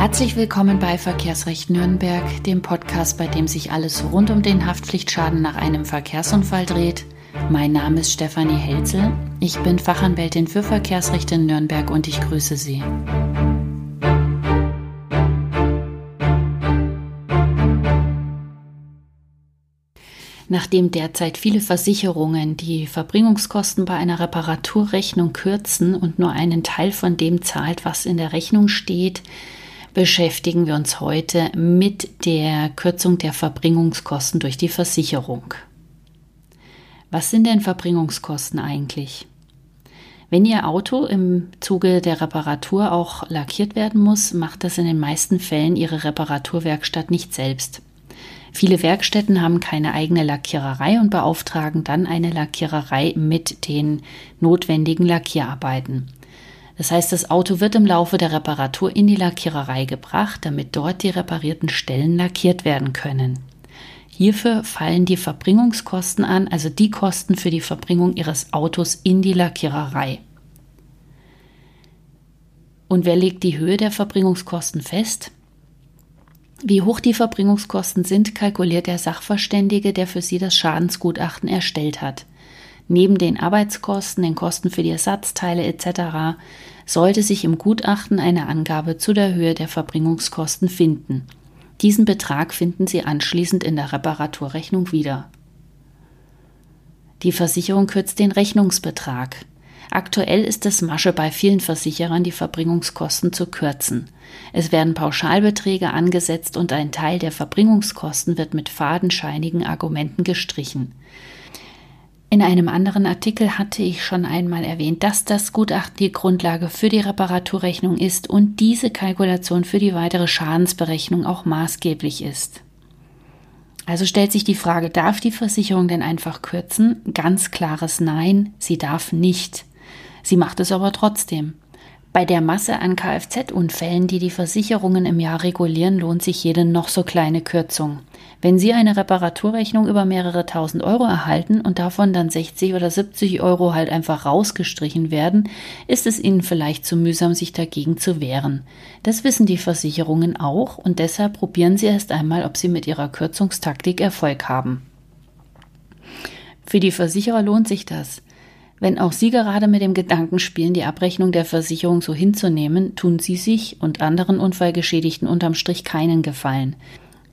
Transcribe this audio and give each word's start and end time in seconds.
Herzlich 0.00 0.34
willkommen 0.34 0.78
bei 0.78 0.96
Verkehrsrecht 0.96 1.68
Nürnberg, 1.68 2.42
dem 2.44 2.62
Podcast, 2.62 3.18
bei 3.18 3.26
dem 3.26 3.46
sich 3.46 3.70
alles 3.70 4.02
rund 4.10 4.30
um 4.30 4.40
den 4.40 4.64
Haftpflichtschaden 4.64 5.42
nach 5.42 5.56
einem 5.56 5.84
Verkehrsunfall 5.84 6.64
dreht. 6.64 7.04
Mein 7.50 7.72
Name 7.72 8.00
ist 8.00 8.10
Stefanie 8.10 8.56
Helzel. 8.56 9.12
Ich 9.40 9.58
bin 9.58 9.78
Fachanwältin 9.78 10.46
für 10.46 10.62
Verkehrsrecht 10.62 11.30
in 11.32 11.44
Nürnberg 11.44 11.90
und 11.90 12.08
ich 12.08 12.18
grüße 12.18 12.56
Sie. 12.56 12.82
Nachdem 20.48 20.90
derzeit 20.92 21.36
viele 21.36 21.60
Versicherungen 21.60 22.56
die 22.56 22.86
Verbringungskosten 22.86 23.84
bei 23.84 23.96
einer 23.96 24.18
Reparaturrechnung 24.18 25.34
kürzen 25.34 25.94
und 25.94 26.18
nur 26.18 26.30
einen 26.30 26.62
Teil 26.62 26.90
von 26.90 27.18
dem 27.18 27.42
zahlt, 27.42 27.84
was 27.84 28.06
in 28.06 28.16
der 28.16 28.32
Rechnung 28.32 28.68
steht, 28.68 29.22
beschäftigen 29.94 30.66
wir 30.66 30.74
uns 30.74 31.00
heute 31.00 31.50
mit 31.56 32.24
der 32.24 32.70
Kürzung 32.70 33.18
der 33.18 33.32
Verbringungskosten 33.32 34.40
durch 34.40 34.56
die 34.56 34.68
Versicherung. 34.68 35.54
Was 37.10 37.30
sind 37.30 37.46
denn 37.46 37.60
Verbringungskosten 37.60 38.60
eigentlich? 38.60 39.26
Wenn 40.30 40.44
Ihr 40.44 40.68
Auto 40.68 41.06
im 41.06 41.48
Zuge 41.58 42.00
der 42.00 42.20
Reparatur 42.20 42.92
auch 42.92 43.28
lackiert 43.28 43.74
werden 43.74 44.00
muss, 44.00 44.32
macht 44.32 44.62
das 44.62 44.78
in 44.78 44.86
den 44.86 45.00
meisten 45.00 45.40
Fällen 45.40 45.74
Ihre 45.74 46.04
Reparaturwerkstatt 46.04 47.10
nicht 47.10 47.34
selbst. 47.34 47.82
Viele 48.52 48.82
Werkstätten 48.82 49.42
haben 49.42 49.58
keine 49.58 49.92
eigene 49.92 50.22
Lackiererei 50.22 51.00
und 51.00 51.10
beauftragen 51.10 51.82
dann 51.82 52.06
eine 52.06 52.30
Lackiererei 52.30 53.12
mit 53.16 53.66
den 53.68 54.02
notwendigen 54.40 55.06
Lackierarbeiten. 55.06 56.08
Das 56.80 56.90
heißt, 56.90 57.12
das 57.12 57.30
Auto 57.30 57.60
wird 57.60 57.74
im 57.74 57.84
Laufe 57.84 58.16
der 58.16 58.32
Reparatur 58.32 58.96
in 58.96 59.06
die 59.06 59.14
Lackiererei 59.16 59.84
gebracht, 59.84 60.46
damit 60.46 60.74
dort 60.74 61.02
die 61.02 61.10
reparierten 61.10 61.68
Stellen 61.68 62.16
lackiert 62.16 62.64
werden 62.64 62.94
können. 62.94 63.38
Hierfür 64.08 64.64
fallen 64.64 65.04
die 65.04 65.18
Verbringungskosten 65.18 66.24
an, 66.24 66.48
also 66.48 66.70
die 66.70 66.90
Kosten 66.90 67.34
für 67.34 67.50
die 67.50 67.60
Verbringung 67.60 68.14
Ihres 68.14 68.54
Autos 68.54 68.94
in 68.94 69.20
die 69.20 69.34
Lackiererei. 69.34 70.20
Und 72.88 73.04
wer 73.04 73.16
legt 73.16 73.42
die 73.42 73.58
Höhe 73.58 73.76
der 73.76 73.90
Verbringungskosten 73.90 74.80
fest? 74.80 75.32
Wie 76.64 76.80
hoch 76.80 77.00
die 77.00 77.12
Verbringungskosten 77.12 78.04
sind, 78.04 78.34
kalkuliert 78.34 78.86
der 78.86 78.96
Sachverständige, 78.96 79.92
der 79.92 80.06
für 80.06 80.22
Sie 80.22 80.38
das 80.38 80.56
Schadensgutachten 80.56 81.46
erstellt 81.50 82.00
hat. 82.00 82.24
Neben 82.92 83.18
den 83.18 83.38
Arbeitskosten, 83.38 84.24
den 84.24 84.34
Kosten 84.34 84.68
für 84.68 84.82
die 84.82 84.90
Ersatzteile 84.90 85.62
etc. 85.62 86.40
sollte 86.86 87.22
sich 87.22 87.44
im 87.44 87.56
Gutachten 87.56 88.18
eine 88.18 88.48
Angabe 88.48 88.96
zu 88.96 89.12
der 89.12 89.32
Höhe 89.32 89.54
der 89.54 89.68
Verbringungskosten 89.68 90.68
finden. 90.68 91.24
Diesen 91.82 92.04
Betrag 92.04 92.52
finden 92.52 92.88
Sie 92.88 93.04
anschließend 93.04 93.62
in 93.62 93.76
der 93.76 93.92
Reparaturrechnung 93.92 94.90
wieder. 94.90 95.30
Die 97.22 97.30
Versicherung 97.30 97.86
kürzt 97.86 98.18
den 98.18 98.32
Rechnungsbetrag. 98.32 99.36
Aktuell 99.92 100.42
ist 100.42 100.66
es 100.66 100.82
Masche 100.82 101.12
bei 101.12 101.30
vielen 101.30 101.60
Versicherern, 101.60 102.24
die 102.24 102.32
Verbringungskosten 102.32 103.32
zu 103.32 103.46
kürzen. 103.46 104.08
Es 104.52 104.72
werden 104.72 104.94
Pauschalbeträge 104.94 105.92
angesetzt 105.92 106.56
und 106.56 106.72
ein 106.72 106.90
Teil 106.90 107.20
der 107.20 107.30
Verbringungskosten 107.30 108.36
wird 108.36 108.52
mit 108.52 108.68
fadenscheinigen 108.68 109.64
Argumenten 109.64 110.24
gestrichen. 110.24 110.96
In 112.32 112.42
einem 112.42 112.68
anderen 112.68 113.06
Artikel 113.06 113.58
hatte 113.58 113.82
ich 113.82 114.04
schon 114.04 114.24
einmal 114.24 114.62
erwähnt, 114.62 115.02
dass 115.02 115.24
das 115.24 115.52
Gutachten 115.52 115.96
die 115.98 116.12
Grundlage 116.12 116.68
für 116.68 116.88
die 116.88 117.00
Reparaturrechnung 117.00 117.96
ist 117.96 118.30
und 118.30 118.60
diese 118.60 118.90
Kalkulation 118.90 119.64
für 119.64 119.80
die 119.80 119.94
weitere 119.94 120.28
Schadensberechnung 120.28 121.26
auch 121.26 121.44
maßgeblich 121.44 122.22
ist. 122.22 122.62
Also 123.84 124.06
stellt 124.06 124.30
sich 124.30 124.44
die 124.44 124.54
Frage, 124.54 124.90
darf 124.90 125.18
die 125.18 125.32
Versicherung 125.32 125.88
denn 125.88 126.02
einfach 126.02 126.40
kürzen? 126.40 127.02
Ganz 127.12 127.50
klares 127.50 127.98
Nein, 127.98 128.54
sie 128.60 128.78
darf 128.78 129.10
nicht. 129.12 129.64
Sie 130.22 130.36
macht 130.36 130.60
es 130.60 130.70
aber 130.70 130.92
trotzdem. 130.92 131.54
Bei 132.12 132.24
der 132.24 132.40
Masse 132.40 132.80
an 132.80 132.96
Kfz-Unfällen, 132.96 134.08
die 134.08 134.18
die 134.18 134.30
Versicherungen 134.30 135.06
im 135.06 135.20
Jahr 135.20 135.44
regulieren, 135.44 135.96
lohnt 135.96 136.24
sich 136.24 136.42
jede 136.42 136.64
noch 136.64 136.88
so 136.88 137.04
kleine 137.04 137.40
Kürzung. 137.40 138.00
Wenn 138.42 138.58
Sie 138.58 138.72
eine 138.72 138.96
Reparaturrechnung 138.96 139.86
über 139.86 140.04
mehrere 140.04 140.44
tausend 140.44 140.82
Euro 140.82 141.04
erhalten 141.04 141.60
und 141.60 141.78
davon 141.78 142.12
dann 142.12 142.28
60 142.28 142.74
oder 142.74 142.90
70 142.90 143.42
Euro 143.42 143.74
halt 143.74 143.90
einfach 143.90 144.26
rausgestrichen 144.26 145.12
werden, 145.12 145.48
ist 145.86 146.08
es 146.08 146.18
Ihnen 146.18 146.42
vielleicht 146.42 146.84
zu 146.84 146.96
mühsam, 146.96 147.34
sich 147.34 147.52
dagegen 147.52 147.96
zu 147.96 148.20
wehren. 148.20 148.64
Das 149.04 149.22
wissen 149.22 149.46
die 149.46 149.58
Versicherungen 149.58 150.36
auch 150.36 150.78
und 150.78 150.98
deshalb 150.98 151.34
probieren 151.34 151.76
Sie 151.76 151.86
erst 151.86 152.10
einmal, 152.10 152.44
ob 152.44 152.56
Sie 152.56 152.68
mit 152.68 152.88
Ihrer 152.88 153.08
Kürzungstaktik 153.08 154.00
Erfolg 154.00 154.48
haben. 154.48 154.82
Für 156.66 156.80
die 156.80 156.90
Versicherer 156.90 157.42
lohnt 157.42 157.68
sich 157.68 157.84
das. 157.84 158.22
Wenn 158.80 158.98
auch 158.98 159.12
Sie 159.12 159.30
gerade 159.30 159.68
mit 159.68 159.82
dem 159.82 159.92
Gedanken 159.92 160.38
spielen, 160.38 160.72
die 160.72 160.84
Abrechnung 160.84 161.32
der 161.32 161.44
Versicherung 161.44 162.00
so 162.00 162.14
hinzunehmen, 162.14 162.96
tun 162.96 163.18
Sie 163.18 163.36
sich 163.36 163.76
und 163.80 164.00
anderen 164.00 164.40
Unfallgeschädigten 164.40 165.28
unterm 165.28 165.54
Strich 165.54 165.84
keinen 165.84 166.22
Gefallen. 166.22 166.76